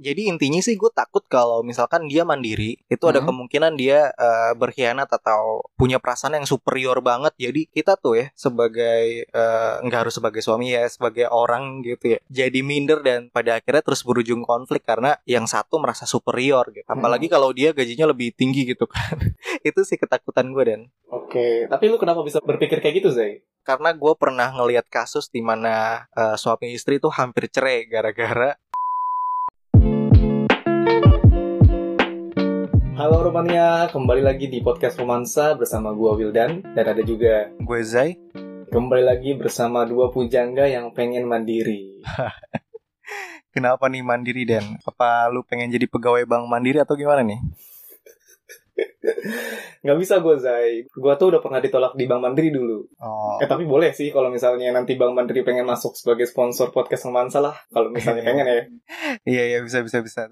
Jadi 0.00 0.32
intinya 0.32 0.64
sih 0.64 0.80
gue 0.80 0.88
takut 0.88 1.20
kalau 1.28 1.60
misalkan 1.60 2.08
dia 2.08 2.24
mandiri, 2.24 2.80
itu 2.88 3.04
ada 3.04 3.20
Hmm. 3.20 3.28
kemungkinan 3.28 3.76
dia 3.76 4.08
eh, 4.16 4.52
berkhianat 4.56 5.12
atau 5.12 5.60
punya 5.76 6.00
perasaan 6.00 6.40
yang 6.40 6.48
superior 6.48 7.04
banget. 7.04 7.36
Jadi 7.36 7.68
kita 7.68 8.00
tuh 8.00 8.16
ya 8.16 8.26
sebagai 8.32 9.28
nggak 9.84 10.00
harus 10.08 10.16
sebagai 10.16 10.40
suami 10.40 10.72
ya, 10.72 10.88
sebagai 10.88 11.28
orang 11.28 11.84
gitu 11.84 12.16
ya. 12.16 12.18
Jadi 12.32 12.64
minder 12.64 13.04
dan 13.04 13.28
pada 13.28 13.60
akhirnya 13.60 13.84
terus 13.84 14.00
berujung 14.00 14.40
konflik 14.42 14.82
karena 14.82 15.20
yang 15.28 15.44
satu 15.44 15.76
merasa 15.76 16.08
superior 16.08 16.64
gitu. 16.72 16.88
Apalagi 16.88 17.28
kalau 17.28 17.52
dia 17.52 17.76
gajinya 17.76 18.08
lebih 18.08 18.32
tinggi 18.32 18.64
gitu 18.72 18.88
kan. 18.88 19.20
itu 19.68 19.80
sih 19.84 20.00
ketakutan 20.00 20.48
gue 20.56 20.64
dan 20.64 20.80
Oke, 21.10 21.66
tapi 21.68 21.90
lu 21.90 21.98
kenapa 21.98 22.22
bisa 22.22 22.38
berpikir 22.40 22.80
kayak 22.80 23.04
gitu, 23.04 23.10
Zai? 23.12 23.44
karena 23.60 23.92
gue 23.92 24.14
pernah 24.16 24.50
ngelihat 24.56 24.88
kasus 24.88 25.28
di 25.28 25.44
mana 25.44 26.06
eh, 26.16 26.34
suami 26.34 26.72
istri 26.72 26.96
tuh 26.96 27.12
hampir 27.12 27.46
cerai 27.46 27.84
gara-gara 27.86 28.56
Halo 32.96 33.26
Romania, 33.26 33.88
kembali 33.92 34.24
lagi 34.24 34.48
di 34.48 34.64
podcast 34.64 34.96
Romansa 34.96 35.52
bersama 35.56 35.92
gua 35.92 36.16
Wildan 36.16 36.64
dan 36.72 36.84
ada 36.84 37.02
juga 37.04 37.52
gue 37.56 37.80
Zai 37.84 38.16
kembali 38.70 39.02
lagi 39.04 39.36
bersama 39.36 39.82
dua 39.84 40.08
pujangga 40.08 40.64
yang 40.70 40.94
pengen 40.96 41.26
mandiri. 41.26 42.00
Kenapa 43.54 43.90
nih 43.90 44.06
mandiri 44.06 44.46
Dan? 44.46 44.78
Apa 44.86 45.26
lu 45.28 45.42
pengen 45.42 45.68
jadi 45.68 45.90
pegawai 45.90 46.22
bank 46.24 46.46
mandiri 46.46 46.78
atau 46.80 46.94
gimana 46.94 47.26
nih? 47.26 47.42
Nggak 49.84 49.98
bisa 49.98 50.20
gue 50.20 50.36
Zai, 50.40 50.84
gua 50.92 51.16
tuh 51.16 51.32
udah 51.34 51.40
pernah 51.40 51.60
ditolak 51.60 51.96
di 51.96 52.04
Bank 52.04 52.20
Mandiri 52.20 52.52
dulu. 52.52 52.84
Oh, 53.00 53.40
Eh 53.40 53.48
tapi 53.48 53.64
boleh 53.64 53.92
sih 53.96 54.12
kalau 54.12 54.28
misalnya 54.28 54.72
nanti 54.72 54.96
Bank 54.96 55.16
Mandiri 55.16 55.40
pengen 55.44 55.64
masuk 55.64 55.96
sebagai 55.96 56.28
sponsor 56.28 56.68
podcast 56.72 57.08
Romansa 57.08 57.40
lah, 57.40 57.56
kalau 57.72 57.88
misalnya 57.88 58.24
pengen 58.24 58.44
ya. 58.46 58.64
iya 59.36 59.42
iya 59.56 59.58
bisa 59.64 59.80
bisa 59.80 60.04
bisa. 60.04 60.28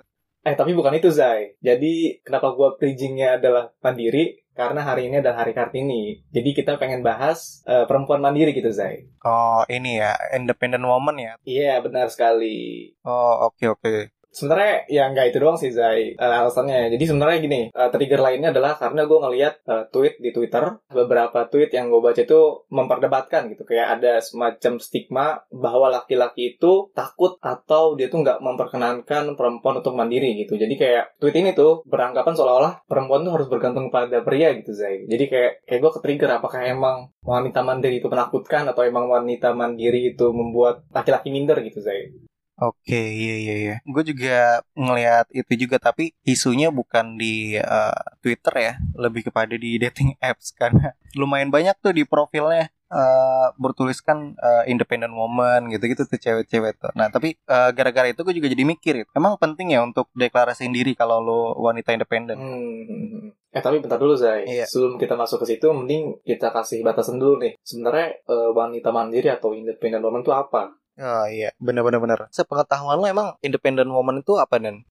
Eh 0.49 0.57
tapi 0.57 0.73
bukan 0.73 0.97
itu 0.97 1.13
Zai. 1.13 1.53
Jadi 1.61 2.25
kenapa 2.25 2.57
gua 2.57 2.73
bridgingnya 2.81 3.37
adalah 3.37 3.69
mandiri? 3.85 4.41
Karena 4.57 4.81
hari 4.81 5.13
ini 5.13 5.21
adalah 5.21 5.45
hari 5.45 5.53
Kartini. 5.53 6.25
Jadi 6.33 6.51
kita 6.57 6.81
pengen 6.81 7.05
bahas 7.05 7.61
eh, 7.69 7.85
perempuan 7.85 8.25
mandiri 8.25 8.57
gitu 8.57 8.73
Zai. 8.73 9.05
Oh 9.29 9.61
ini 9.69 10.01
ya 10.01 10.17
independent 10.33 10.89
woman 10.89 11.21
ya. 11.21 11.33
Iya 11.45 11.85
benar 11.85 12.09
sekali. 12.09 12.89
Oh 13.05 13.53
oke 13.53 13.77
oke. 13.77 14.18
Sebenarnya 14.39 14.87
ya 14.87 15.11
nggak 15.11 15.35
itu 15.35 15.39
doang 15.43 15.59
sih 15.59 15.75
Zai 15.75 16.15
eh, 16.15 16.39
alasannya. 16.39 16.95
Jadi 16.95 17.05
sebenarnya 17.11 17.39
gini, 17.43 17.61
eh, 17.75 17.91
trigger 17.91 18.23
lainnya 18.23 18.55
adalah 18.55 18.79
karena 18.79 19.03
gue 19.11 19.19
ngelihat 19.19 19.55
eh, 19.67 19.85
tweet 19.91 20.23
di 20.23 20.31
Twitter, 20.31 20.79
beberapa 20.95 21.51
tweet 21.51 21.75
yang 21.75 21.91
gue 21.91 21.99
baca 21.99 22.23
itu 22.23 22.41
memperdebatkan 22.71 23.51
gitu, 23.51 23.67
kayak 23.67 23.99
ada 23.99 24.23
semacam 24.23 24.79
stigma 24.79 25.43
bahwa 25.51 25.91
laki-laki 25.91 26.55
itu 26.55 26.95
takut 26.95 27.35
atau 27.43 27.99
dia 27.99 28.07
tuh 28.07 28.23
nggak 28.23 28.39
memperkenankan 28.39 29.35
perempuan 29.35 29.83
untuk 29.83 29.99
mandiri 29.99 30.39
gitu. 30.39 30.55
Jadi 30.55 30.79
kayak 30.79 31.19
tweet 31.19 31.35
ini 31.35 31.51
tuh 31.59 31.83
beranggapan 31.83 32.39
seolah-olah 32.39 32.87
perempuan 32.87 33.27
tuh 33.27 33.35
harus 33.35 33.51
bergantung 33.51 33.91
pada 33.91 34.23
pria 34.23 34.55
gitu 34.55 34.71
Zai. 34.71 35.03
Jadi 35.11 35.25
kayak 35.27 35.53
kayak 35.67 35.81
gue 35.83 35.93
ke-trigger 35.99 36.31
apakah 36.39 36.63
emang 36.63 37.11
wanita 37.27 37.67
mandiri 37.67 37.99
itu 37.99 38.07
menakutkan 38.07 38.71
atau 38.71 38.87
emang 38.87 39.11
wanita 39.11 39.51
mandiri 39.57 40.15
itu 40.15 40.31
membuat 40.31 40.87
laki-laki 40.95 41.35
minder 41.35 41.59
gitu 41.65 41.83
Zai. 41.83 42.28
Oke 42.59 42.99
iya 42.99 43.37
iya 43.39 43.55
iya. 43.55 43.77
Gue 43.87 44.03
juga 44.03 44.67
ngelihat 44.75 45.31
itu 45.31 45.67
juga 45.67 45.79
tapi 45.79 46.11
isunya 46.27 46.75
bukan 46.75 47.15
di 47.15 47.55
eh, 47.55 48.01
Twitter 48.19 48.55
ya, 48.59 48.73
lebih 48.99 49.31
kepada 49.31 49.55
di 49.55 49.79
dating 49.79 50.19
apps 50.19 50.51
karena 50.61 50.99
lumayan 51.15 51.55
banyak 51.55 51.79
tuh 51.79 51.95
di 51.95 52.03
profilnya 52.03 52.67
eh, 52.91 53.47
bertuliskan 53.63 54.35
eh, 54.35 54.75
independent 54.75 55.15
woman 55.15 55.71
gitu-gitu 55.71 56.03
tuh 56.03 56.19
cewek-cewek 56.19 56.83
tuh. 56.83 56.91
Nah 56.99 57.07
tapi 57.15 57.39
eh, 57.39 57.71
gara-gara 57.71 58.11
itu 58.11 58.27
gue 58.27 58.35
juga 58.35 58.51
jadi 58.51 58.65
mikir, 58.67 59.07
emang 59.15 59.39
penting 59.39 59.79
ya 59.79 59.87
untuk 59.87 60.11
deklarasiin 60.19 60.75
diri 60.75 60.99
kalau 60.99 61.23
lo 61.23 61.41
wanita 61.63 61.95
independen? 61.95 62.43
Hmm. 62.43 63.39
Eh 63.55 63.63
tapi 63.63 63.79
bentar 63.79 64.03
dulu 64.03 64.19
Zai. 64.19 64.45
Iya. 64.45 64.67
Sebelum 64.67 64.99
kita 64.99 65.15
masuk 65.15 65.47
ke 65.47 65.55
situ, 65.55 65.71
mending 65.71 66.27
kita 66.27 66.51
kasih 66.51 66.83
batasan 66.83 67.23
dulu 67.23 67.39
nih. 67.39 67.55
Sebenarnya 67.63 68.19
eh, 68.19 68.51
wanita 68.51 68.91
mandiri 68.91 69.31
atau 69.31 69.55
independent 69.55 70.03
woman 70.03 70.27
itu 70.27 70.35
apa? 70.35 70.75
Oh 70.99 71.27
iya, 71.31 71.55
bener-bener 71.63 72.03
bener. 72.03 72.21
Sepengetahuan 72.35 72.99
lo 72.99 73.07
emang 73.07 73.29
independent 73.39 73.87
woman 73.87 74.19
itu 74.19 74.35
apa 74.35 74.59
dan? 74.59 74.83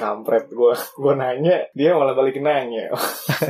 Kampret 0.00 0.48
gue, 0.48 0.74
gue 0.74 1.12
nanya, 1.18 1.68
dia 1.76 1.92
malah 1.92 2.16
balikin 2.16 2.46
nanya. 2.46 2.88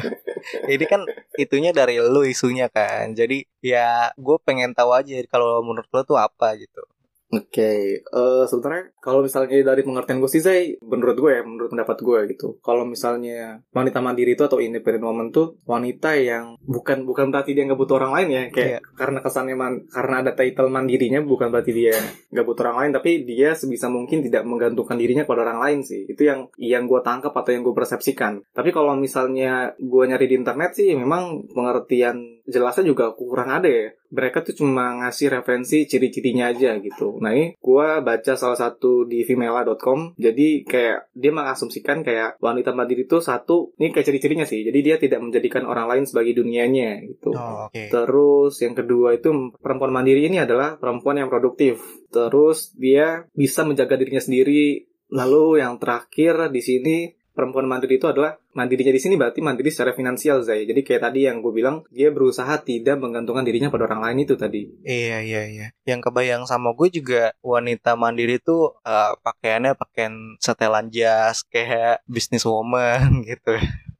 Ini 0.72 0.84
kan 0.88 1.04
itunya 1.36 1.70
dari 1.70 2.00
lo 2.00 2.24
isunya 2.24 2.66
kan. 2.72 3.12
Jadi 3.12 3.44
ya 3.60 4.10
gue 4.16 4.36
pengen 4.42 4.72
tahu 4.72 4.96
aja 4.96 5.14
kalau 5.28 5.60
menurut 5.62 5.86
lo 5.92 6.02
tuh 6.02 6.18
apa 6.18 6.56
gitu. 6.58 6.82
Oke, 7.28 8.00
eh 8.00 8.44
sebenarnya 8.48 8.96
kalau 9.04 9.20
misalnya 9.20 9.60
dari 9.60 9.84
pengertian 9.84 10.16
gue 10.16 10.32
sih, 10.32 10.40
Zai, 10.40 10.80
menurut 10.80 11.12
gue 11.20 11.28
ya, 11.36 11.44
menurut 11.44 11.68
pendapat 11.68 12.00
gue 12.00 12.20
gitu. 12.32 12.56
Kalau 12.64 12.88
misalnya 12.88 13.60
wanita 13.76 14.00
mandiri 14.00 14.32
itu 14.32 14.48
atau 14.48 14.64
independent 14.64 15.04
woman 15.04 15.28
tuh 15.28 15.60
wanita 15.68 16.16
yang 16.16 16.56
bukan 16.64 17.04
bukan 17.04 17.28
berarti 17.28 17.52
dia 17.52 17.68
nggak 17.68 17.76
butuh 17.76 18.00
orang 18.00 18.16
lain 18.16 18.28
ya, 18.32 18.42
kayak 18.48 18.80
karena 18.96 19.20
kesannya 19.20 19.56
man, 19.60 19.84
karena 19.92 20.24
ada 20.24 20.32
title 20.32 20.72
mandirinya 20.72 21.20
bukan 21.20 21.52
berarti 21.52 21.76
dia 21.76 22.00
nggak 22.32 22.46
butuh 22.48 22.64
orang 22.64 22.78
lain, 22.88 22.92
tapi 22.96 23.10
dia 23.28 23.52
sebisa 23.52 23.92
mungkin 23.92 24.24
tidak 24.24 24.48
menggantungkan 24.48 24.96
dirinya 24.96 25.28
pada 25.28 25.44
orang 25.44 25.60
lain 25.60 25.78
sih. 25.84 26.08
Itu 26.08 26.24
yang 26.24 26.48
yang 26.56 26.88
gue 26.88 27.04
tangkap 27.04 27.36
atau 27.36 27.52
yang 27.52 27.60
gue 27.60 27.76
persepsikan. 27.76 28.40
Tapi 28.56 28.72
kalau 28.72 28.96
misalnya 28.96 29.76
gue 29.76 30.04
nyari 30.08 30.32
di 30.32 30.36
internet 30.40 30.72
sih, 30.72 30.96
memang 30.96 31.44
pengertian 31.52 32.37
jelasnya 32.48 32.88
juga 32.88 33.12
kurang 33.12 33.52
ada 33.52 33.68
ya 33.68 33.92
mereka 34.08 34.40
tuh 34.40 34.56
cuma 34.56 35.04
ngasih 35.04 35.28
referensi 35.28 35.84
ciri-cirinya 35.84 36.48
aja 36.48 36.80
gitu. 36.80 37.20
Nah 37.20 37.36
ini 37.36 37.54
gue 37.60 37.88
baca 38.00 38.32
salah 38.34 38.56
satu 38.56 39.04
di 39.04 39.22
femela.com, 39.24 40.16
jadi 40.16 40.64
kayak 40.64 41.12
dia 41.12 41.32
mengasumsikan 41.32 42.00
kayak 42.00 42.40
wanita 42.40 42.72
mandiri 42.72 43.04
itu 43.04 43.20
satu, 43.20 43.76
ini 43.76 43.92
kayak 43.92 44.06
ciri-cirinya 44.08 44.46
sih, 44.48 44.64
jadi 44.64 44.78
dia 44.80 44.96
tidak 44.96 45.20
menjadikan 45.20 45.68
orang 45.68 45.86
lain 45.88 46.04
sebagai 46.08 46.40
dunianya 46.40 47.04
gitu. 47.04 47.36
Oh, 47.36 47.68
oke. 47.68 47.92
Terus 47.92 48.54
yang 48.64 48.74
kedua 48.74 49.16
itu 49.16 49.52
perempuan 49.60 49.92
mandiri 49.92 50.24
ini 50.24 50.40
adalah 50.40 50.80
perempuan 50.80 51.20
yang 51.20 51.28
produktif. 51.28 51.80
Terus 52.08 52.72
dia 52.72 53.28
bisa 53.36 53.68
menjaga 53.68 54.00
dirinya 54.00 54.24
sendiri. 54.24 54.88
Lalu 55.08 55.64
yang 55.64 55.80
terakhir 55.80 56.52
di 56.52 56.60
sini 56.60 56.96
perempuan 57.38 57.70
mandiri 57.70 58.02
itu 58.02 58.10
adalah 58.10 58.34
mandirinya 58.58 58.90
di 58.90 58.98
sini 58.98 59.14
berarti 59.14 59.38
mandiri 59.38 59.70
secara 59.70 59.94
finansial 59.94 60.42
Zai. 60.42 60.66
Jadi 60.66 60.82
kayak 60.82 61.06
tadi 61.06 61.30
yang 61.30 61.38
gue 61.38 61.54
bilang 61.54 61.86
dia 61.94 62.10
berusaha 62.10 62.58
tidak 62.66 62.98
menggantungkan 62.98 63.46
dirinya 63.46 63.70
pada 63.70 63.86
orang 63.86 64.02
lain 64.02 64.26
itu 64.26 64.34
tadi. 64.34 64.66
Iya 64.82 65.22
iya 65.22 65.42
iya. 65.46 65.66
Yang 65.86 66.10
kebayang 66.10 66.50
sama 66.50 66.74
gue 66.74 66.90
juga 66.90 67.30
wanita 67.46 67.94
mandiri 67.94 68.42
tuh 68.42 68.74
eh, 68.82 69.14
pakaiannya 69.22 69.78
pakaian 69.78 70.34
setelan 70.42 70.90
jas 70.90 71.46
kayak 71.46 72.02
business 72.10 72.42
woman 72.42 73.22
gitu. 73.30 73.54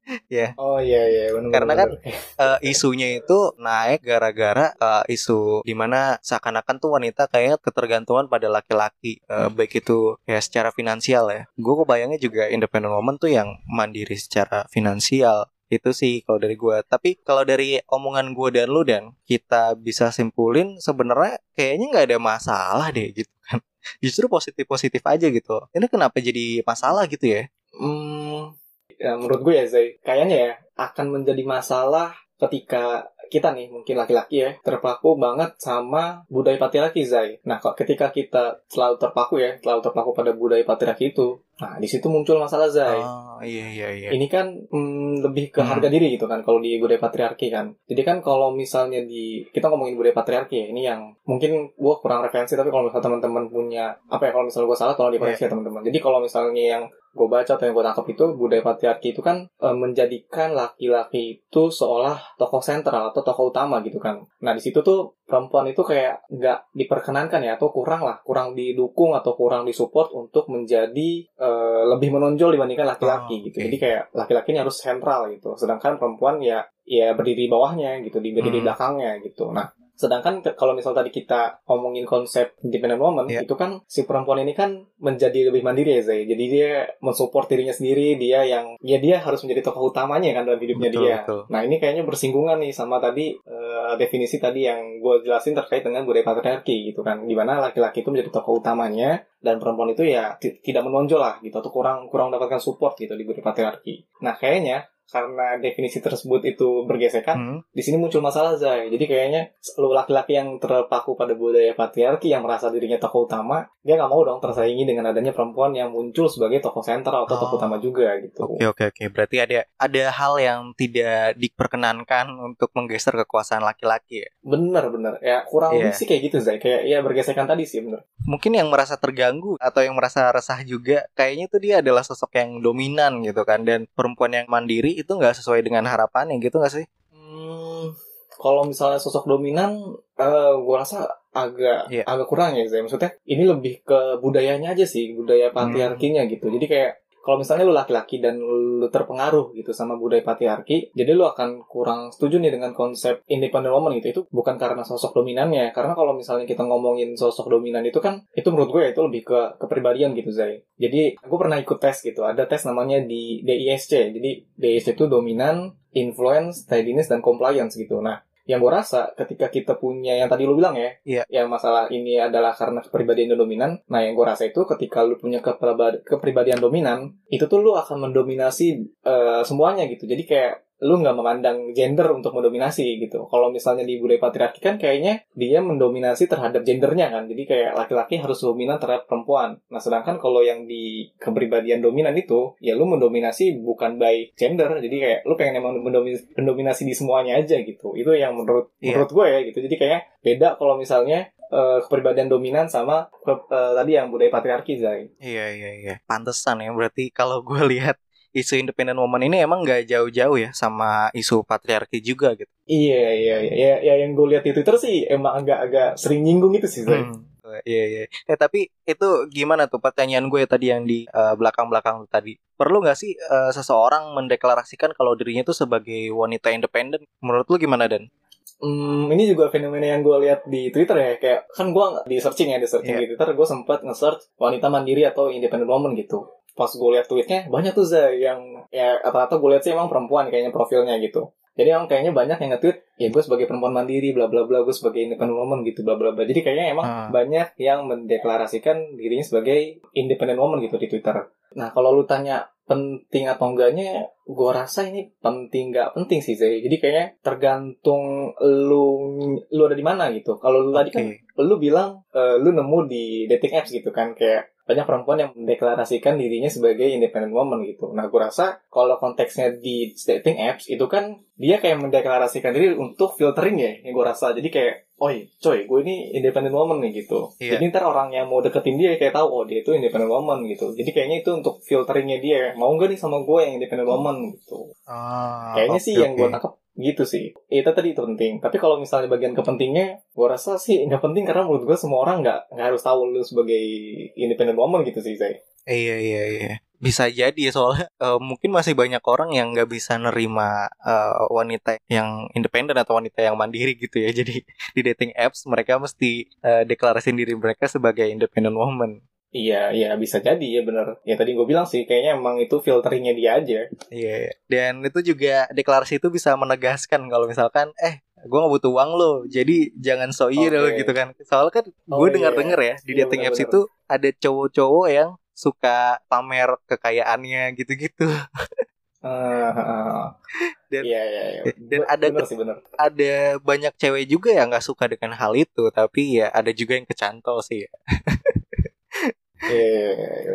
ya. 0.33 0.57
Oh 0.57 0.81
iya 0.81 1.05
iya 1.07 1.25
benar. 1.37 1.53
Karena 1.53 1.75
kan 1.77 1.89
Eh, 2.39 2.59
isunya 2.71 3.19
itu 3.19 3.51
naik 3.59 4.07
gara-gara 4.07 4.71
eh, 4.79 5.05
isu 5.11 5.67
di 5.67 5.75
mana 5.75 6.17
seakan-akan 6.23 6.77
tuh 6.79 6.95
wanita 6.95 7.27
kayak 7.27 7.59
ketergantungan 7.67 8.31
pada 8.31 8.47
laki-laki 8.47 9.21
Eh, 9.29 9.49
baik 9.51 9.83
itu 9.85 10.17
ya 10.25 10.39
secara 10.39 10.71
finansial 10.71 11.29
ya. 11.35 11.43
Gue 11.59 11.75
kebayangnya 11.83 12.19
juga 12.23 12.47
independent 12.47 12.95
woman 12.95 13.19
tuh 13.19 13.31
yang 13.35 13.59
mandiri 13.67 14.15
secara 14.15 14.65
finansial 14.71 15.51
itu 15.69 15.91
sih 15.93 16.25
kalau 16.25 16.41
dari 16.41 16.57
gue. 16.57 16.77
Tapi 16.89 17.21
kalau 17.21 17.45
dari 17.45 17.77
omongan 17.93 18.33
gue 18.33 18.49
dan 18.57 18.69
lu 18.73 18.83
dan 18.89 19.13
kita 19.29 19.77
bisa 19.77 20.09
simpulin 20.09 20.81
sebenarnya 20.81 21.37
kayaknya 21.53 21.87
nggak 21.93 22.07
ada 22.13 22.19
masalah 22.21 22.89
deh 22.95 23.13
gitu 23.13 23.35
kan. 23.45 23.61
Justru 24.05 24.27
positif-positif 24.33 25.03
aja 25.05 25.27
gitu. 25.29 25.57
Ini 25.77 25.87
kenapa 25.93 26.17
jadi 26.25 26.65
masalah 26.65 27.05
gitu 27.11 27.27
ya? 27.29 27.43
Hmm, 27.77 28.57
ya 28.99 29.15
menurut 29.15 29.41
gue 29.47 29.55
ya 29.55 29.65
Zai, 29.65 29.97
kayaknya 30.03 30.37
ya 30.37 30.53
akan 30.75 31.23
menjadi 31.23 31.43
masalah 31.47 32.15
ketika 32.39 33.11
kita 33.29 33.53
nih 33.53 33.69
mungkin 33.69 34.01
laki-laki 34.01 34.41
ya 34.41 34.51
terpaku 34.65 35.21
banget 35.21 35.55
sama 35.61 36.25
budaya 36.33 36.57
patriarki 36.57 37.05
Zai. 37.05 37.39
Nah, 37.45 37.61
kok 37.61 37.77
ketika 37.77 38.09
kita 38.11 38.65
selalu 38.67 38.97
terpaku 38.97 39.39
ya, 39.39 39.61
selalu 39.61 39.81
terpaku 39.85 40.11
pada 40.17 40.33
budaya 40.33 40.65
patriarki 40.65 41.13
itu, 41.13 41.39
nah 41.59 41.75
di 41.77 41.91
situ 41.91 42.07
muncul 42.07 42.39
masalah 42.39 42.71
Zai. 42.71 43.03
Oh 43.03 43.43
iya 43.43 43.67
iya 43.67 43.89
iya. 43.91 44.09
Ini 44.15 44.27
kan 44.31 44.47
mm, 44.71 45.27
lebih 45.27 45.51
ke 45.51 45.59
Hmm. 45.59 45.75
harga 45.75 45.91
diri 45.91 46.15
gitu 46.15 46.31
kan 46.31 46.47
kalau 46.47 46.63
di 46.63 46.79
budaya 46.79 47.03
patriarki 47.03 47.51
kan. 47.51 47.75
Jadi 47.85 48.03
kan 48.07 48.23
kalau 48.23 48.55
misalnya 48.55 49.03
di 49.03 49.43
kita 49.51 49.67
ngomongin 49.67 49.99
budaya 49.99 50.15
patriarki 50.15 50.55
ya, 50.55 50.67
ini 50.71 50.87
yang 50.87 51.11
mungkin 51.27 51.75
gue 51.75 51.95
kurang 51.99 52.23
referensi 52.23 52.55
tapi 52.55 52.71
kalau 52.71 52.87
misalnya 52.87 53.11
teman-teman 53.11 53.45
punya 53.51 53.91
apa 54.07 54.31
ya 54.31 54.33
kalau 54.33 54.47
misalnya 54.47 54.67
gue 54.71 54.79
salah 54.79 54.95
tolong 54.95 55.15
dikoreksi 55.19 55.45
ya 55.47 55.51
teman-teman. 55.51 55.83
Jadi 55.83 55.99
kalau 55.99 56.19
misalnya 56.23 56.65
yang 56.79 56.85
gue 57.09 57.27
baca 57.27 57.51
atau 57.51 57.65
yang 57.67 57.75
gue 57.75 57.83
tangkap 57.83 58.07
itu 58.07 58.25
budaya 58.39 58.63
patriarki 58.63 59.09
itu 59.11 59.19
kan 59.19 59.43
eh, 59.43 59.75
menjadikan 59.75 60.55
laki-laki 60.55 61.43
itu 61.43 61.63
seolah 61.67 62.39
tokoh 62.39 62.63
sentral 62.63 63.11
atau 63.11 63.27
tokoh 63.27 63.51
utama 63.51 63.83
gitu 63.83 63.99
kan. 63.99 64.23
Nah 64.39 64.55
di 64.55 64.63
situ 64.63 64.79
tuh 64.81 65.18
perempuan 65.29 65.69
itu 65.69 65.85
kayak 65.85 66.25
nggak 66.27 66.73
diperkenankan 66.73 67.45
ya 67.45 67.55
atau 67.55 67.69
kurang 67.69 68.01
lah, 68.01 68.17
kurang 68.25 68.57
didukung 68.57 69.13
atau 69.13 69.37
kurang 69.37 69.69
disupport 69.69 70.09
untuk 70.11 70.49
menjadi 70.49 71.11
eh, 71.29 71.83
lebih 71.87 72.17
menonjol 72.17 72.57
dibandingkan 72.57 72.89
laki-laki 72.89 73.37
Oh, 73.39 73.45
gitu. 73.45 73.57
oke. 73.61 73.65
Jadi 73.69 73.77
kayak 73.77 74.03
laki-laki 74.17 74.49
ini 74.51 74.61
harus 74.65 74.75
sentral 74.75 75.29
gitu. 75.29 75.53
Sedangkan 75.55 76.01
perempuan 76.01 76.41
ya 76.41 76.65
ya 76.83 77.13
berdiri 77.13 77.45
di 77.45 77.53
bawahnya 77.53 78.01
gitu, 78.01 78.17
di 78.19 78.33
berdiri 78.33 78.59
di 78.59 78.59
Hmm. 78.59 78.67
belakangnya 78.73 79.21
gitu. 79.21 79.53
Nah, 79.53 79.69
Sedangkan 79.99 80.47
kalau 80.55 80.73
misal 80.73 80.95
tadi 80.95 81.11
kita 81.11 81.67
ngomongin 81.67 82.07
konsep 82.07 82.55
independent 82.63 83.03
woman, 83.03 83.27
Iya. 83.27 83.43
itu 83.43 83.53
kan 83.53 83.83
si 83.85 84.07
perempuan 84.07 84.39
ini 84.39 84.55
kan 84.55 84.87
menjadi 84.97 85.51
lebih 85.51 85.61
mandiri 85.61 85.99
ya 85.99 86.03
Zay. 86.07 86.23
Jadi 86.23 86.45
dia 86.47 86.87
mensupport 87.03 87.45
dirinya 87.45 87.75
sendiri, 87.75 88.15
dia 88.15 88.47
yang 88.47 88.79
ya 88.79 88.97
dia 88.97 89.19
harus 89.19 89.43
menjadi 89.43 89.67
tokoh 89.67 89.91
utamanya 89.91 90.31
kan 90.33 90.47
dalam 90.47 90.57
hidupnya 90.57 90.89
Betul, 90.89 91.03
dia. 91.03 91.17
betul. 91.21 91.41
Nah 91.51 91.61
ini 91.61 91.77
kayaknya 91.77 92.07
bersinggungan 92.07 92.63
nih 92.63 92.71
sama 92.71 92.97
tadi 92.99 93.35
eh, 93.35 93.93
definisi 93.97 94.39
tadi 94.39 94.63
yang 94.63 94.79
gue 94.99 95.27
jelasin 95.27 95.53
terkait 95.53 95.83
dengan 95.83 96.07
budaya 96.07 96.23
patriarki 96.23 96.89
gitu 96.89 97.03
kan, 97.03 97.27
di 97.27 97.35
mana 97.35 97.59
laki-laki 97.59 98.01
itu 98.01 98.15
menjadi 98.15 98.31
tokoh 98.31 98.63
utamanya 98.63 99.27
dan 99.39 99.59
perempuan 99.59 99.91
itu 99.91 100.07
ya 100.07 100.39
ti- 100.39 100.61
tidak 100.61 100.87
menonjol 100.87 101.19
lah 101.19 101.41
gitu 101.41 101.55
atau 101.55 101.69
kurang 101.69 102.07
kurang 102.07 102.31
mendapatkan 102.31 102.59
support 102.59 102.95
gitu 102.95 103.13
di 103.13 103.27
budaya 103.27 103.43
patriarki. 103.45 104.07
Nah 104.21 104.35
kayaknya 104.35 104.87
karena 105.09 105.57
definisi 105.57 105.99
tersebut 105.99 106.45
itu 106.45 106.85
bergesekan, 106.85 107.37
Hmm. 107.37 107.59
di 107.69 107.81
sini 107.81 107.97
muncul 107.97 108.21
masalah 108.21 108.55
Zai. 108.55 108.89
Jadi 108.89 109.05
kayaknya 109.05 109.43
lu 109.75 109.91
laki-laki 109.91 110.33
yang 110.33 110.57
terpaku 110.57 111.13
pada 111.15 111.33
budaya 111.33 111.73
patriarki 111.73 112.29
yang 112.29 112.41
merasa 112.41 112.69
dirinya 112.69 112.97
tokoh 112.97 113.25
utama, 113.25 113.65
dia 113.81 113.97
nggak 113.97 114.07
mau 114.07 114.21
dong 114.21 114.39
tersaingi 114.39 114.85
dengan 114.85 115.09
adanya 115.09 115.33
perempuan 115.33 115.73
yang 115.73 115.89
muncul 115.89 116.27
sebagai 116.27 116.61
tokoh 116.61 116.81
sentral 116.81 117.25
atau 117.25 117.37
tokoh 117.37 117.49
Oh. 117.49 117.59
utama 117.59 117.77
juga 117.77 118.13
gitu. 118.19 118.45
Oke 118.45 118.65
oke 118.67 118.85
oke. 118.87 119.05
Berarti 119.09 119.37
ada 119.39 119.59
ada 119.75 120.03
hal 120.11 120.35
yang 120.37 120.61
tidak 120.75 121.35
diperkenankan 121.37 122.29
untuk 122.35 122.69
menggeser 122.73 123.17
kekuasaan 123.19 123.61
laki-laki 123.61 124.23
ya. 124.23 124.31
Bener 124.41 124.85
bener 124.89 125.17
ya 125.21 125.41
kurang 125.43 125.73
Iya. 125.73 125.89
lebih 125.89 125.95
sih 125.95 126.05
kayak 126.05 126.23
gitu 126.23 126.37
Zai. 126.39 126.59
Kayak 126.59 126.85
ya 126.85 126.99
bergesekan 127.01 127.45
tadi 127.45 127.65
sih 127.65 127.81
bener. 127.81 128.05
Mungkin 128.29 128.53
yang 128.61 128.69
merasa 128.69 129.01
terganggu 129.01 129.57
atau 129.57 129.81
yang 129.81 129.97
merasa 129.97 130.29
resah 130.29 130.61
juga 130.61 131.09
kayaknya 131.17 131.49
tuh 131.49 131.65
dia 131.65 131.81
adalah 131.81 132.05
sosok 132.05 132.37
yang 132.37 132.61
dominan 132.61 133.25
gitu 133.25 133.41
kan 133.49 133.65
dan 133.65 133.89
perempuan 133.97 134.37
yang 134.37 134.45
mandiri 134.53 134.93
itu 134.93 135.09
nggak 135.09 135.41
sesuai 135.41 135.65
dengan 135.65 135.89
harapannya 135.89 136.37
gitu 136.37 136.61
nggak 136.61 136.75
sih? 136.77 136.85
Hmm, 137.09 137.97
kalau 138.37 138.69
misalnya 138.69 139.01
sosok 139.01 139.25
dominan, 139.25 139.97
eh 140.21 140.53
gua 140.61 140.85
rasa 140.85 141.09
agak 141.33 141.89
Iya. 141.89 142.05
agak 142.05 142.29
kurang 142.29 142.53
ya. 142.61 142.69
Maksudnya 142.69 143.17
ini 143.25 143.49
lebih 143.49 143.81
ke 143.81 144.21
budayanya 144.21 144.77
aja 144.77 144.85
sih, 144.85 145.17
budaya 145.17 145.49
patriarkinya 145.49 146.29
gitu. 146.29 146.53
Jadi 146.53 146.67
kayak 146.69 146.93
kalau 147.25 147.43
misalnya 147.43 147.69
lu 147.69 147.75
laki-laki 147.75 148.23
dan 148.23 148.39
lu 148.39 148.89
terpengaruh 148.89 149.53
gitu 149.53 149.75
sama 149.75 149.99
budaya 149.99 150.25
patriarki, 150.25 150.95
jadi 150.95 151.13
lu 151.13 151.27
akan 151.27 151.67
kurang 151.67 152.15
setuju 152.15 152.39
nih 152.39 152.55
dengan 152.55 152.73
konsep 152.73 153.21
independent 153.27 153.75
woman 153.75 153.99
gitu. 153.99 154.09
Itu 154.13 154.21
bukan 154.31 154.57
karena 154.57 154.87
sosok 154.87 155.19
dominannya, 155.19 155.75
karena 155.75 155.93
kalau 155.93 156.15
misalnya 156.15 156.47
kita 156.47 156.65
ngomongin 156.65 157.19
sosok 157.19 157.51
dominan 157.53 157.85
itu 157.85 157.99
kan, 157.99 158.25
itu 158.33 158.49
menurut 158.49 158.71
gue 158.71 158.83
itu 158.93 159.01
lebih 159.03 159.23
ke 159.27 159.41
kepribadian 159.59 160.15
gitu 160.15 160.31
Zai. 160.31 160.63
Jadi 160.79 161.19
gue 161.19 161.39
pernah 161.39 161.59
ikut 161.59 161.79
tes 161.81 162.01
gitu, 162.01 162.23
ada 162.25 162.47
tes 162.47 162.63
namanya 162.65 163.03
di 163.03 163.43
DISC. 163.43 163.93
Jadi 164.15 164.31
DISC 164.57 164.95
itu 164.95 165.05
dominan, 165.11 165.75
influence, 165.93 166.69
steadiness, 166.69 167.11
dan 167.11 167.25
compliance 167.25 167.75
gitu. 167.75 167.99
Nah, 167.99 168.23
yang 168.49 168.65
gue 168.65 168.73
rasa 168.73 169.13
ketika 169.13 169.53
kita 169.53 169.77
punya 169.77 170.17
yang 170.17 170.33
tadi 170.33 170.49
lu 170.49 170.57
bilang 170.57 170.73
ya, 170.73 170.97
Iya. 171.05 171.23
yang 171.29 171.53
masalah 171.53 171.93
ini 171.93 172.17
adalah 172.17 172.57
karena 172.57 172.81
kepribadian 172.81 173.37
yang 173.37 173.45
dominan. 173.45 173.71
Nah, 173.93 174.01
yang 174.01 174.17
gue 174.17 174.25
rasa 174.25 174.49
itu 174.49 174.65
ketika 174.65 175.05
lu 175.05 175.21
punya 175.21 175.45
kepribadi- 175.45 176.01
kepribadian 176.01 176.57
dominan, 176.57 177.13
itu 177.29 177.45
tuh 177.45 177.61
lu 177.61 177.77
akan 177.77 178.09
mendominasi 178.09 178.69
eh, 179.05 179.43
semuanya 179.45 179.85
gitu. 179.85 180.09
Jadi 180.09 180.25
kayak 180.25 180.65
lu 180.79 181.03
nggak 181.03 181.17
memandang 181.17 181.75
gender 181.75 182.07
untuk 182.15 182.31
mendominasi 182.31 183.03
gitu. 183.03 183.27
Kalau 183.27 183.51
misalnya 183.51 183.83
di 183.83 183.99
budaya 183.99 184.23
patriarki 184.23 184.63
kan 184.63 184.79
kayaknya 184.79 185.27
dia 185.35 185.59
mendominasi 185.59 186.31
terhadap 186.31 186.63
gendernya 186.63 187.11
kan. 187.11 187.27
Jadi 187.27 187.43
kayak 187.45 187.75
laki-laki 187.75 188.23
harus 188.23 188.39
dominan 188.39 188.79
terhadap 188.79 189.11
perempuan. 189.11 189.59
Nah, 189.75 189.83
sedangkan 189.83 190.23
kalau 190.23 190.39
yang 190.47 190.71
di 190.71 191.11
kepribadian 191.19 191.83
dominan 191.83 192.15
itu, 192.15 192.55
ya 192.63 192.79
lu 192.79 192.87
mendominasi 192.87 193.59
bukan 193.59 193.99
by 193.99 194.31
gender. 194.39 194.71
Jadi 194.79 194.97
kayak 195.03 195.19
lu 195.27 195.35
pengen 195.35 195.59
emang 195.59 195.83
mendominasi, 195.83 196.39
mendominasi 196.39 196.83
di 196.87 196.95
semuanya 196.95 197.35
aja 197.43 197.59
gitu. 197.59 197.99
Itu 197.99 198.15
yang 198.15 198.39
menurut 198.39 198.71
Iya. 198.79 198.95
menurut 198.95 199.11
gue 199.11 199.27
ya 199.27 199.39
gitu. 199.51 199.59
Jadi 199.67 199.75
kayaknya 199.75 200.01
beda 200.23 200.49
kalau 200.55 200.79
misalnya 200.79 201.27
eh, 201.49 201.79
kepribadian 201.83 202.29
dominan 202.29 202.69
sama 202.71 203.09
eh, 203.27 203.41
tadi 203.75 203.99
yang 203.99 204.13
budaya 204.15 204.31
patriarki 204.31 204.79
Zai. 204.79 205.11
Iya 205.19 205.47
iya 205.59 205.71
iya. 205.75 205.95
Pantesan 206.07 206.63
ya 206.63 206.71
berarti 206.71 207.11
kalau 207.11 207.43
gue 207.43 207.59
lihat 207.67 207.99
isu 208.33 208.61
independent 208.61 208.99
woman 208.99 209.25
ini 209.25 209.41
emang 209.43 209.65
nggak 209.65 209.89
jauh-jauh 209.89 210.37
ya 210.39 210.51
sama 210.53 211.09
isu 211.17 211.43
patriarki 211.45 211.99
juga 212.05 212.37
gitu. 212.37 212.51
Iya 212.69 213.03
iya 213.17 213.37
iya 213.41 213.55
ya, 213.57 213.75
ya 213.81 213.95
yang 214.05 214.13
gue 214.13 214.37
lihat 214.37 214.45
di 214.45 214.53
Twitter 214.53 214.77
sih 214.77 215.09
emang 215.09 215.45
agak-agak 215.45 215.97
sering 215.97 216.23
nyinggung 216.25 216.53
itu 216.57 216.69
sih. 216.69 216.85
Hmm. 216.85 217.25
Iya 217.65 217.85
iya. 217.89 218.03
Eh 218.29 218.37
tapi 218.37 218.69
itu 218.85 219.09
gimana 219.33 219.65
tuh 219.73 219.81
pertanyaan 219.81 220.29
gue 220.29 220.45
tadi 220.45 220.69
yang 220.69 220.85
di 220.85 221.09
eh, 221.09 221.35
belakang-belakang 221.35 222.05
tadi. 222.13 222.37
Perlu 222.37 222.85
nggak 222.85 222.99
sih 222.99 223.17
eh, 223.17 223.51
seseorang 223.57 224.13
mendeklarasikan 224.13 224.93
kalau 224.93 225.17
dirinya 225.17 225.49
tuh 225.49 225.57
sebagai 225.57 226.13
wanita 226.13 226.53
independen? 226.53 227.09
Menurut 227.25 227.49
lu 227.49 227.57
gimana 227.57 227.89
Dan? 227.89 228.13
Hmm, 228.59 229.07
ini 229.15 229.31
juga 229.31 229.47
fenomena 229.55 229.87
yang 229.87 230.03
gue 230.03 230.19
lihat 230.27 230.43
di 230.51 230.75
Twitter 230.75 230.99
ya 230.99 231.11
kayak 231.23 231.41
kan 231.55 231.71
gue 231.71 231.87
di 232.11 232.19
searching 232.19 232.51
ya 232.51 232.59
di 232.59 232.67
searching 232.67 232.99
Iya. 232.99 233.07
di 233.07 233.09
Twitter 233.15 233.31
gue 233.31 233.47
sempat 233.47 233.87
nge-search 233.87 234.35
wanita 234.35 234.67
mandiri 234.67 235.07
atau 235.07 235.31
independent 235.31 235.71
woman 235.71 235.95
gitu 235.95 236.27
pas 236.59 236.67
gue 236.67 236.91
lihat 236.91 237.07
tweetnya 237.07 237.47
banyak 237.47 237.71
tuh 237.71 237.87
Zai 237.87 238.19
yang 238.19 238.43
ya 238.75 238.99
rata-rata 238.99 239.39
gue 239.39 239.49
lihat 239.55 239.63
sih 239.63 239.71
emang 239.71 239.87
perempuan 239.87 240.27
kayaknya 240.27 240.51
profilnya 240.51 240.99
gitu. 240.99 241.31
Jadi 241.55 241.75
emang 241.75 241.91
kayaknya 241.91 242.15
banyak 242.15 242.39
yang 242.39 242.51
nge-tweet 242.55 242.79
ya 242.99 243.09
gue 243.11 243.23
sebagai 243.23 243.47
perempuan 243.47 243.75
mandiri 243.75 244.15
bla 244.15 244.27
bla 244.27 244.47
bla 244.47 244.63
gue 244.63 244.71
sebagai 244.71 245.03
independent 245.03 245.39
woman 245.39 245.63
gitu 245.63 245.87
bla 245.87 245.95
bla 245.95 246.11
bla. 246.11 246.27
Jadi 246.27 246.41
kayaknya 246.43 246.67
emang 246.75 246.87
Ah. 246.87 247.09
banyak 247.11 247.55
yang 247.59 247.87
mendeklarasikan 247.87 248.99
dirinya 248.99 249.23
sebagai 249.23 249.79
independent 249.95 250.39
woman 250.39 250.59
gitu 250.63 250.79
di 250.79 250.87
Twitter. 250.87 251.15
Nah 251.55 251.71
kalau 251.71 251.95
lu 251.95 252.07
tanya 252.07 252.47
penting 252.69 253.25
atau 253.25 253.49
enggaknya 253.51 254.07
gue 254.23 254.51
rasa 254.53 254.85
ini 254.85 255.09
penting 255.19 255.73
nggak 255.73 255.97
penting 255.97 256.21
sih 256.21 256.37
Zai 256.37 256.61
jadi 256.61 256.77
kayaknya 256.77 257.07
tergantung 257.25 258.29
lu 258.39 258.85
lu 259.49 259.63
ada 259.65 259.75
di 259.75 259.83
mana 259.83 260.13
gitu. 260.13 260.37
Kalau 260.37 260.63
lu 260.63 260.71
tadi 260.71 260.93
kan 260.93 261.09
lu 261.41 261.57
bilang 261.57 262.05
eh, 262.13 262.37
lu 262.37 262.53
nemu 262.53 262.79
di 262.87 263.25
dating 263.25 263.57
apps 263.57 263.73
gitu 263.73 263.89
kan 263.89 264.13
kayak 264.13 264.53
banyak 264.69 264.85
perempuan 264.85 265.17
yang 265.17 265.31
mendeklarasikan 265.33 266.21
dirinya 266.21 266.53
sebagai 266.53 266.85
independent 266.85 267.33
woman 267.33 267.65
gitu. 267.65 267.89
Nah, 267.97 268.13
gue 268.13 268.21
rasa 268.21 268.61
kalau 268.69 269.01
konteksnya 269.01 269.57
di 269.57 269.97
dating 269.97 270.37
apps 270.37 270.69
itu 270.69 270.85
kan 270.85 271.25
dia 271.41 271.57
kayak 271.57 271.81
mendeklarasikan 271.81 272.53
diri 272.53 272.77
untuk 272.77 273.17
filtering 273.17 273.57
ya, 273.57 273.73
yang 273.81 273.97
gue 273.97 274.05
rasa. 274.05 274.37
Jadi 274.37 274.53
kayak, 274.53 274.93
oi, 275.01 275.33
coy, 275.41 275.65
gue 275.65 275.79
ini 275.89 276.13
independent 276.21 276.53
woman 276.53 276.85
nih 276.85 277.01
gitu. 277.01 277.33
Iya. 277.41 277.57
Jadi 277.57 277.73
ntar 277.73 277.89
orang 277.89 278.13
yang 278.13 278.29
mau 278.29 278.45
deketin 278.45 278.77
dia 278.77 278.93
kayak 279.01 279.17
tahu, 279.17 279.25
oh 279.25 279.45
dia 279.49 279.65
itu 279.65 279.73
independent 279.73 280.13
woman 280.13 280.45
gitu. 280.45 280.77
Jadi 280.77 280.91
kayaknya 280.93 281.25
itu 281.25 281.33
untuk 281.33 281.65
filteringnya 281.65 282.21
dia. 282.21 282.53
Mau 282.53 282.69
nggak 282.77 282.93
nih 282.93 283.01
sama 283.01 283.25
gue 283.25 283.39
yang 283.41 283.57
independent 283.57 283.89
woman 283.89 284.37
gitu. 284.37 284.69
Ah, 284.85 285.57
Kayaknya 285.57 285.81
oke, 285.81 285.87
sih 285.89 285.95
yang 285.97 286.13
gue 286.13 286.29
tangkap 286.29 286.61
gitu 286.79 287.03
sih. 287.03 287.35
Itu 287.51 287.71
tadi 287.75 287.93
itu 287.93 288.01
penting. 288.01 288.39
Tapi 288.39 288.57
kalau 288.63 288.79
misalnya 288.79 289.11
bagian 289.11 289.35
kepentingnya, 289.35 290.07
gue 290.15 290.27
rasa 290.31 290.57
sih 290.57 290.79
nggak 290.87 291.03
penting 291.03 291.27
karena 291.27 291.43
menurut 291.45 291.67
gue 291.67 291.77
semua 291.77 292.07
orang 292.07 292.23
nggak 292.23 292.55
nggak 292.55 292.67
harus 292.71 292.83
tahu 292.87 293.11
lu 293.11 293.21
sebagai 293.27 293.59
independent 294.15 294.57
woman 294.57 294.87
gitu 294.87 295.03
sih, 295.03 295.19
Zai. 295.19 295.43
Iya 295.69 295.97
iya 296.01 296.23
iya. 296.33 296.53
Bisa 296.79 297.11
jadi 297.11 297.37
ya 297.37 297.53
soalnya 297.53 297.91
eh, 297.99 298.19
mungkin 298.23 298.55
masih 298.55 298.79
banyak 298.79 299.03
orang 299.03 299.35
yang 299.35 299.51
nggak 299.53 299.69
bisa 299.69 299.99
nerima 299.99 300.71
eh, 300.87 301.23
wanita 301.29 301.83
yang 301.91 302.31
independen 302.33 302.79
atau 302.79 302.97
wanita 302.97 303.21
yang 303.27 303.35
mandiri 303.35 303.75
gitu 303.75 303.99
ya. 303.99 304.15
Jadi 304.19 304.47
di 304.47 304.81
dating 304.87 305.13
apps 305.19 305.45
mereka 305.51 305.77
mesti 305.83 306.31
eh, 306.47 306.63
deklarasiin 306.65 307.19
diri 307.19 307.35
mereka 307.35 307.67
sebagai 307.67 308.07
independent 308.07 308.55
woman. 308.55 309.03
Iya, 309.29 309.71
iya 309.71 309.89
bisa 309.95 310.19
jadi 310.19 310.41
ya 310.41 310.65
bener. 310.65 311.05
Ya 311.05 311.15
tadi 311.15 311.37
gue 311.37 311.45
bilang 311.45 311.69
sih 311.69 311.85
kayaknya 311.85 312.17
emang 312.17 312.41
itu 312.41 312.57
filteringnya 312.59 313.13
dia 313.13 313.31
aja. 313.37 313.59
Iya. 313.93 314.15
iya. 314.25 314.33
Dan 314.49 314.81
itu 314.81 315.05
juga 315.05 315.45
deklarasi 315.53 316.01
itu 316.01 316.09
bisa 316.09 316.33
menegaskan 316.33 317.05
kalau 317.07 317.29
misalkan 317.29 317.69
eh 317.77 318.01
gue 318.19 318.35
nggak 318.35 318.51
butuh 318.51 318.73
uang 318.73 318.91
lo 318.93 319.13
jadi 319.25 319.71
jangan 319.79 320.11
so 320.11 320.27
Oke. 320.27 320.75
gitu 320.75 320.91
kan 320.91 321.15
soalnya 321.23 321.53
kan 321.55 321.65
Oh, 321.87 322.03
gue 322.03 322.09
iya. 322.09 322.15
dengar 322.19 322.33
dengar 322.35 322.59
ya 322.59 322.75
di 322.83 322.93
Iya, 322.93 323.07
dating 323.07 323.23
apps 323.25 323.39
itu 323.39 323.61
ada 323.87 324.09
cowok-cowok 324.11 324.87
yang 324.91 325.11
suka 325.31 325.79
pamer 326.09 326.51
kekayaannya 326.67 327.55
gitu-gitu 327.55 328.11
Ah. 328.99 330.19
Dan- 330.69 330.85
Iya, 330.85 331.01
iya, 331.01 331.23
iya. 331.31 331.43
dan 331.57 331.81
Be- 331.81 331.89
ada 331.89 332.07
bener 332.11 332.27
sih 332.27 332.35
bener. 332.35 332.57
ada 332.75 333.13
banyak 333.41 333.73
cewek 333.73 334.05
juga 334.05 334.35
yang 334.35 334.51
nggak 334.51 334.67
suka 334.67 334.85
dengan 334.85 335.15
hal 335.15 335.33
itu 335.33 335.71
tapi 335.71 336.19
ya 336.19 336.29
ada 336.29 336.51
juga 336.51 336.75
yang 336.75 336.85
kecantol 336.85 337.39
sih 337.41 337.65
ya. 337.65 337.71
Iya, 339.47 339.55
iya, 339.55 339.91
iya, 339.95 340.35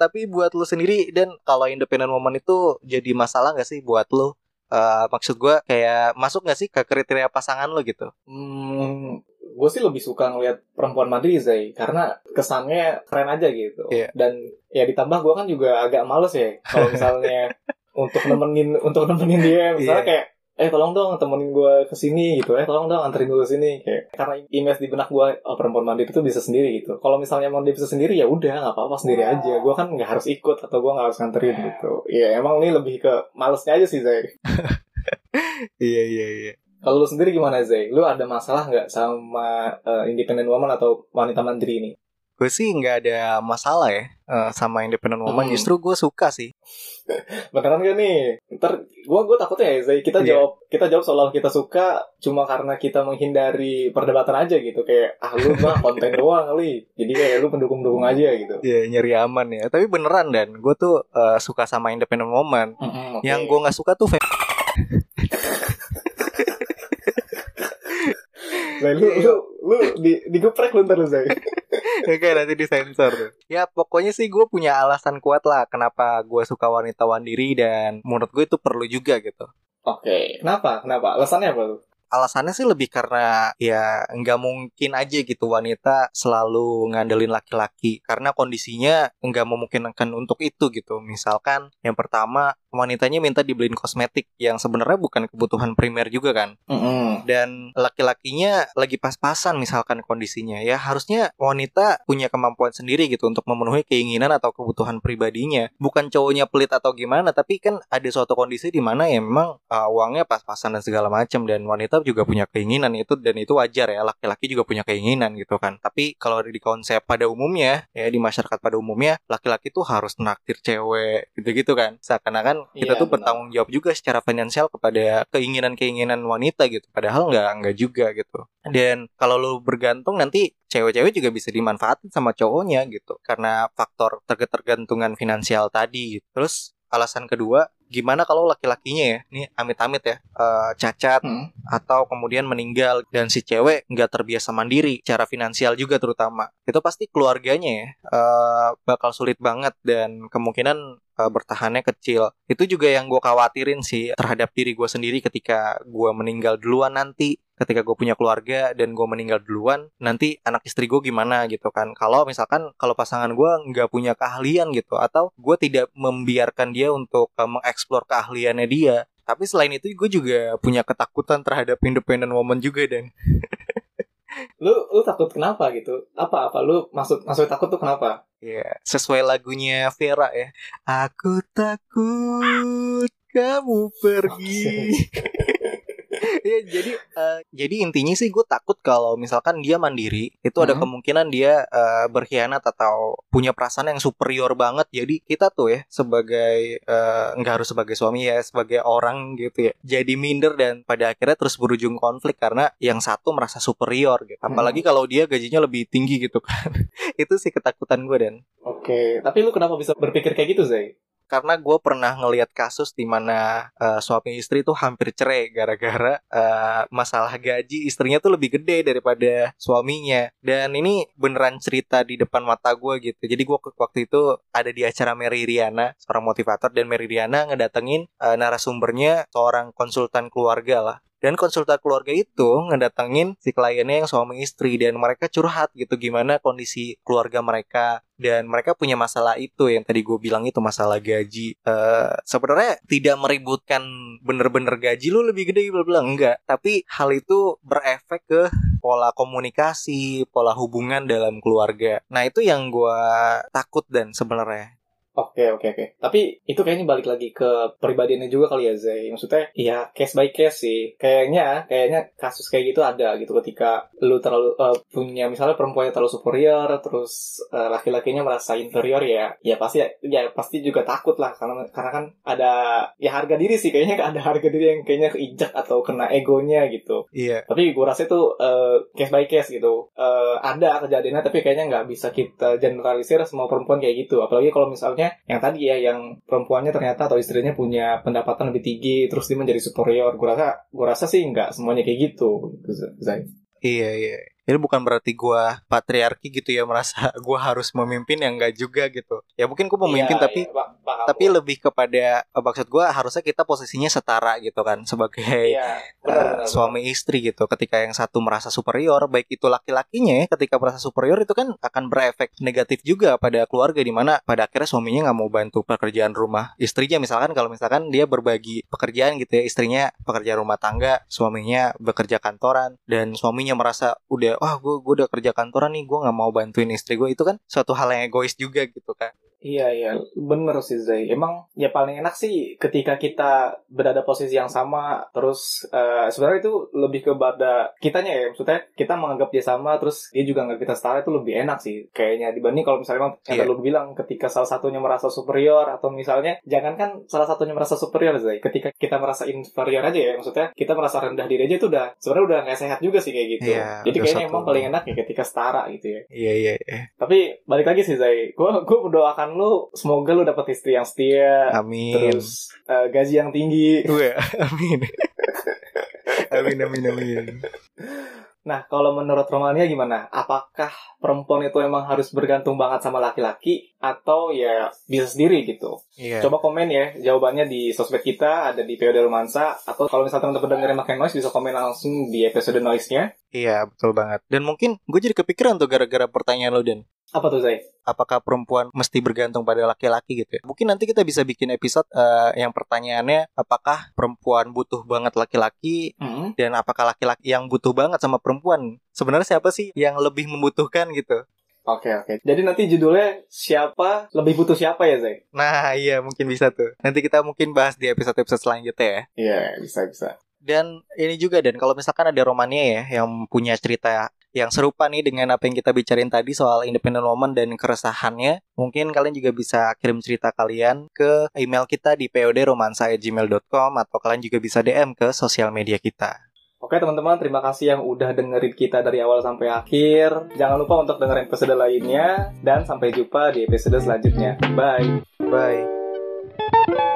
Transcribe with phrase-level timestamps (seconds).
[0.00, 4.32] tapi buat lu sendiri dan kalau independent woman itu jadi masalah nggak sih buat lu
[4.70, 9.82] Eh, maksud gue kayak masuk nggak sih ke kriteria pasangan lo gitu Hmm, gue sih
[9.82, 13.90] lebih suka ngeliat perempuan mandiri Zai karena kesannya keren aja gitu.
[13.90, 14.14] Iya.
[14.14, 17.50] Dan ya ditambah gue kan juga agak males ya kalau misalnya
[18.06, 20.06] untuk nemenin untuk nemenin dia misalnya Iya.
[20.06, 20.24] kayak
[20.60, 22.52] eh tolong dong temenin gue ke sini gitu.
[22.52, 23.80] Eh tolong dong anterin gue ke sini.
[23.80, 27.00] Kayak karena image di benak gue oh, perempuan mandiri itu bisa sendiri gitu.
[27.00, 29.56] Kalau misalnya mau dia bisa sendiri ya udah nggak apa-apa sendiri aja.
[29.64, 32.04] Gue kan nggak harus ikut atau gue nggak harus nganterin gitu.
[32.12, 34.28] Ya emang ini lebih ke malesnya aja sih Zai
[35.80, 36.52] iya iya iya.
[36.80, 37.92] Kalau lu sendiri gimana Zay?
[37.92, 41.90] Lu ada masalah nggak sama uh, independent woman atau wanita mandiri ini?
[42.40, 45.44] Gue sih nggak ada masalah ya uh, sama independent woman.
[45.44, 45.52] Hmm.
[45.52, 46.56] Justru gue suka sih.
[47.52, 48.40] Beneran gak nih?
[48.56, 50.40] Ntar gue gue takutnya ya Zay, kita Iya.
[50.40, 55.36] jawab kita jawab soal kita suka cuma karena kita menghindari perdebatan aja gitu kayak ah
[55.36, 56.88] lu mah konten doang kali.
[56.96, 58.56] Jadi kayak lu pendukung-pendukung aja gitu.
[58.64, 59.68] Ya nyari aman ya.
[59.68, 62.72] Tapi beneran dan gue tuh uh, suka sama independent woman.
[62.80, 63.24] Mm-mm, oke.
[63.28, 64.16] Yang gue nggak suka tuh
[68.80, 71.28] Zay, lu, lu, lu di, digeprek lu ntar lu Zay.
[72.10, 73.30] Oke nanti disensor tuh.
[73.46, 78.30] Ya pokoknya sih gue punya alasan kuat lah kenapa gue suka wanita mandiri dan menurut
[78.34, 79.46] gue itu perlu juga gitu.
[79.80, 80.84] Oke, kenapa?
[80.84, 81.16] Kenapa?
[81.16, 81.76] Alasannya apa lu?
[82.10, 89.14] Alasannya sih lebih karena ya nggak mungkin aja gitu wanita selalu ngandelin laki-laki karena kondisinya
[89.22, 90.98] nggak memungkinkan untuk itu gitu.
[90.98, 96.50] Misalkan yang pertama wanitanya minta dibeliin kosmetik yang sebenarnya bukan kebutuhan primer juga kan.
[96.70, 97.26] Mm-mm.
[97.28, 103.84] dan laki-lakinya lagi pas-pasan misalkan kondisinya ya harusnya wanita punya kemampuan sendiri gitu untuk memenuhi
[103.84, 108.80] keinginan atau kebutuhan pribadinya bukan cowoknya pelit atau gimana tapi kan ada suatu kondisi di
[108.80, 113.14] mana ya memang uh, uangnya pas-pasan dan segala macam dan wanita juga punya keinginan itu
[113.18, 117.26] dan itu wajar ya laki-laki juga punya keinginan gitu kan tapi kalau di konsep pada
[117.28, 122.94] umumnya ya di masyarakat pada umumnya laki-laki tuh harus naktir cewek gitu-gitu kan seakan-akan kita
[122.94, 123.12] Iya, tuh benar.
[123.20, 129.08] bertanggung jawab juga secara finansial kepada keinginan-keinginan wanita gitu padahal nggak nggak juga gitu dan
[129.16, 135.68] kalau lu bergantung nanti cewek-cewek juga bisa dimanfaatin sama cowoknya gitu karena faktor ketergantungan finansial
[135.72, 136.26] tadi gitu.
[136.32, 141.52] terus alasan kedua gimana kalau laki-lakinya ya ini amit-amit ya eh, cacat Mm.
[141.68, 147.04] atau kemudian meninggal dan si cewek nggak terbiasa mandiri secara finansial juga terutama itu pasti
[147.10, 152.32] keluarganya ya eh, bakal sulit banget dan kemungkinan eh, bertahannya kecil.
[152.48, 157.36] Itu juga yang gue khawatirin sih terhadap diri gue sendiri ketika gue meninggal duluan nanti.
[157.60, 161.92] Ketika gue punya keluarga dan gue meninggal duluan nanti anak istri gue gimana gitu kan.
[161.92, 167.28] Kalau misalkan kalau pasangan gue nggak punya keahlian gitu atau gue tidak membiarkan dia untuk
[167.36, 172.82] eh, mengeksplor keahliannya dia tapi selain itu gue juga punya ketakutan terhadap independent woman juga
[172.90, 173.14] dan
[174.62, 176.06] Lu lu takut kenapa gitu?
[176.14, 178.30] Apa apa lu maksud maksud takut tuh kenapa?
[178.40, 180.48] ya sesuai lagunya Vera ya
[180.88, 184.96] aku takut kamu pergi
[186.46, 190.86] ya jadi eh, jadi intinya sih gue takut kalau misalkan dia mandiri itu ada Hmm.
[190.86, 194.86] kemungkinan dia eh, berkhianat atau punya perasaan yang superior banget.
[194.90, 199.72] Jadi kita tuh ya sebagai eh, nggak harus sebagai suami ya sebagai orang gitu ya
[199.80, 204.40] jadi minder dan pada akhirnya terus berujung konflik karena yang satu merasa superior gitu.
[204.40, 206.70] Apalagi kalau dia gajinya lebih tinggi gitu kan.
[207.20, 208.34] Itu sih ketakutan gue dan.
[208.60, 210.96] Oke, tapi lu kenapa bisa berpikir kayak gitu, Zay?
[211.30, 216.82] Karena gue pernah ngelihat kasus di mana eh, suami istri tuh hampir cerai gara-gara eh,
[216.90, 220.26] masalah gaji istrinya tuh lebih gede daripada suaminya.
[220.42, 223.22] Dan ini beneran cerita di depan mata gue gitu.
[223.22, 228.10] Jadi gue waktu itu ada di acara Mary Riana seorang motivator dan Mary Riana ngedatengin
[228.10, 234.40] eh, narasumbernya seorang konsultan keluarga lah dan konsultan keluarga itu ngedatengin si kliennya yang suami
[234.40, 238.00] istri dan mereka curhat gitu gimana kondisi keluarga mereka.
[238.20, 241.56] Dan mereka punya masalah itu yang tadi gue bilang itu masalah gaji.
[241.56, 243.80] Eh sebenarnya tidak meributkan
[244.20, 246.36] bener-bener gaji lu lebih gede bla bla enggak.
[246.44, 248.42] Tapi hal itu berefek ke
[248.80, 252.04] pola komunikasi pola hubungan dalam keluarga.
[252.12, 253.00] Nah itu yang gue
[253.52, 254.79] takut dan sebenarnya
[255.20, 255.84] Oke, oke, oke.
[256.00, 259.12] Tapi itu kayaknya balik lagi ke pribadiannya juga kali ya, Zay.
[259.12, 260.80] Maksudnya, ya case by case sih.
[260.96, 266.10] Kayaknya, kayaknya kasus kayak gitu ada gitu ketika lu terlalu eh, punya misalnya perempuannya terlalu
[266.10, 271.68] superior, terus eh, laki-lakinya merasa inferior ya, ya pasti ya pasti juga takut lah karena
[271.68, 272.52] karena kan ada
[272.96, 277.06] ya harga diri sih kayaknya ada harga diri yang kayaknya keinjak atau kena egonya gitu.
[277.12, 279.90] iya Tapi gue rasa itu eh, case by case gitu.
[279.94, 284.22] Eh, ada kejadiannya tapi kayaknya nggak bisa kita generalisir semua perempuan kayak gitu.
[284.22, 289.06] Apalagi kalau misalnya yang tadi ya yang perempuannya ternyata atau istrinya punya pendapatan lebih tinggi
[289.10, 290.14] terus dia menjadi superior.
[290.16, 292.60] Gue rasa gue rasa sih nggak semuanya kayak gitu.
[293.00, 293.26] Zai.
[293.60, 294.16] iya iya
[294.50, 299.22] jadi bukan berarti gue patriarki gitu ya merasa gue harus memimpin yang enggak juga gitu.
[299.38, 300.50] Ya mungkin gue memimpin Iya, tapi iya,
[300.82, 301.34] paham tapi gua.
[301.38, 306.42] lebih kepada eh, maksud gue harusnya kita posisinya setara gitu kan sebagai iya, eh, benar,
[306.42, 307.46] benar, suami istri gitu.
[307.46, 311.86] Ketika yang satu merasa superior baik itu laki-lakinya ya ketika merasa superior itu kan akan
[311.86, 316.58] berefek negatif juga pada keluarga di mana pada akhirnya suaminya nggak mau bantu pekerjaan rumah
[316.58, 316.98] istrinya.
[316.98, 322.74] Misalkan kalau misalkan dia berbagi pekerjaan gitu ya istrinya pekerja rumah tangga suaminya bekerja kantoran
[322.90, 326.70] dan suaminya merasa udah wah gue gue udah kerja kantoran nih gue nggak mau bantuin
[326.72, 330.76] istri gue itu kan suatu hal yang egois juga gitu kan Iya iya bener sih
[330.84, 331.08] Zai.
[331.08, 336.54] Emang ya paling enak sih ketika kita berada posisi yang sama terus uh, sebenarnya itu
[336.76, 341.00] lebih kepada kitanya ya maksudnya kita menganggap dia sama terus dia juga nggak kita setara
[341.00, 343.48] itu lebih enak sih kayaknya dibanding kalau misalnya yang yeah.
[343.48, 348.44] lu bilang ketika salah satunya merasa superior atau misalnya jangankan salah satunya merasa superior Zai.
[348.44, 352.24] Ketika kita merasa inferior aja ya maksudnya kita merasa rendah diri aja itu udah sebenarnya
[352.28, 353.50] udah nggak sehat juga sih kayak gitu.
[353.56, 356.00] Yeah, Jadi kayaknya emang paling enak ya ketika setara gitu ya.
[356.12, 356.48] Iya yeah, iya.
[356.50, 356.82] Yeah, yeah.
[357.00, 357.18] Tapi
[357.48, 358.36] balik lagi sih Zai.
[358.36, 358.78] Gue gue
[359.30, 364.10] berdoakan lu semoga lu dapat istri yang setia amin terus uh, gaji yang tinggi gue
[364.50, 364.78] amin
[366.34, 367.24] amin amin amin
[368.40, 370.08] Nah, kalau menurut Romania gimana?
[370.08, 375.76] Apakah perempuan itu emang harus bergantung banget sama laki-laki atau ya bisa sendiri gitu?
[376.00, 376.24] Iya.
[376.24, 380.56] Coba komen ya jawabannya di sosmed kita, ada di POD Romansa atau kalau misalnya teman-teman
[380.56, 383.12] dengerin makin noise bisa komen langsung di episode noise-nya.
[383.28, 384.24] Iya, betul banget.
[384.32, 386.88] Dan mungkin gue jadi kepikiran tuh gara-gara pertanyaan lo, Dan.
[387.10, 387.66] Apa tuh, Zai?
[387.82, 390.42] Apakah perempuan mesti bergantung pada laki-laki gitu ya?
[390.46, 396.06] Mungkin nanti kita bisa bikin episode uh, yang pertanyaannya apakah perempuan butuh banget laki-laki mm
[396.06, 396.26] -hmm.
[396.38, 398.78] dan apakah laki-laki yang butuh banget sama perempuan?
[398.94, 401.26] Sebenarnya siapa sih yang lebih membutuhkan gitu?
[401.68, 402.14] Oke oke.
[402.24, 405.16] Jadi nanti judulnya siapa lebih butuh siapa ya Zai?
[405.30, 406.72] Nah iya mungkin bisa tuh.
[406.80, 409.02] Nanti kita mungkin bahas di episode-episode selanjutnya ya.
[409.14, 410.08] Iya bisa bisa.
[410.40, 415.02] Dan ini juga dan kalau misalkan ada Romania ya yang punya cerita yang serupa nih
[415.02, 418.42] dengan apa yang kita bicarain tadi soal independent woman dan keresahannya.
[418.54, 424.38] Mungkin kalian juga bisa kirim cerita kalian ke email kita di podromansa@gmail.com atau kalian juga
[424.38, 426.30] bisa DM ke sosial media kita.
[426.60, 430.36] Oke teman-teman, terima kasih yang udah dengerin kita dari awal sampai akhir.
[430.36, 434.36] Jangan lupa untuk dengerin episode lainnya dan sampai jumpa di episode selanjutnya.
[434.52, 435.00] Bye.
[435.24, 436.89] Bye.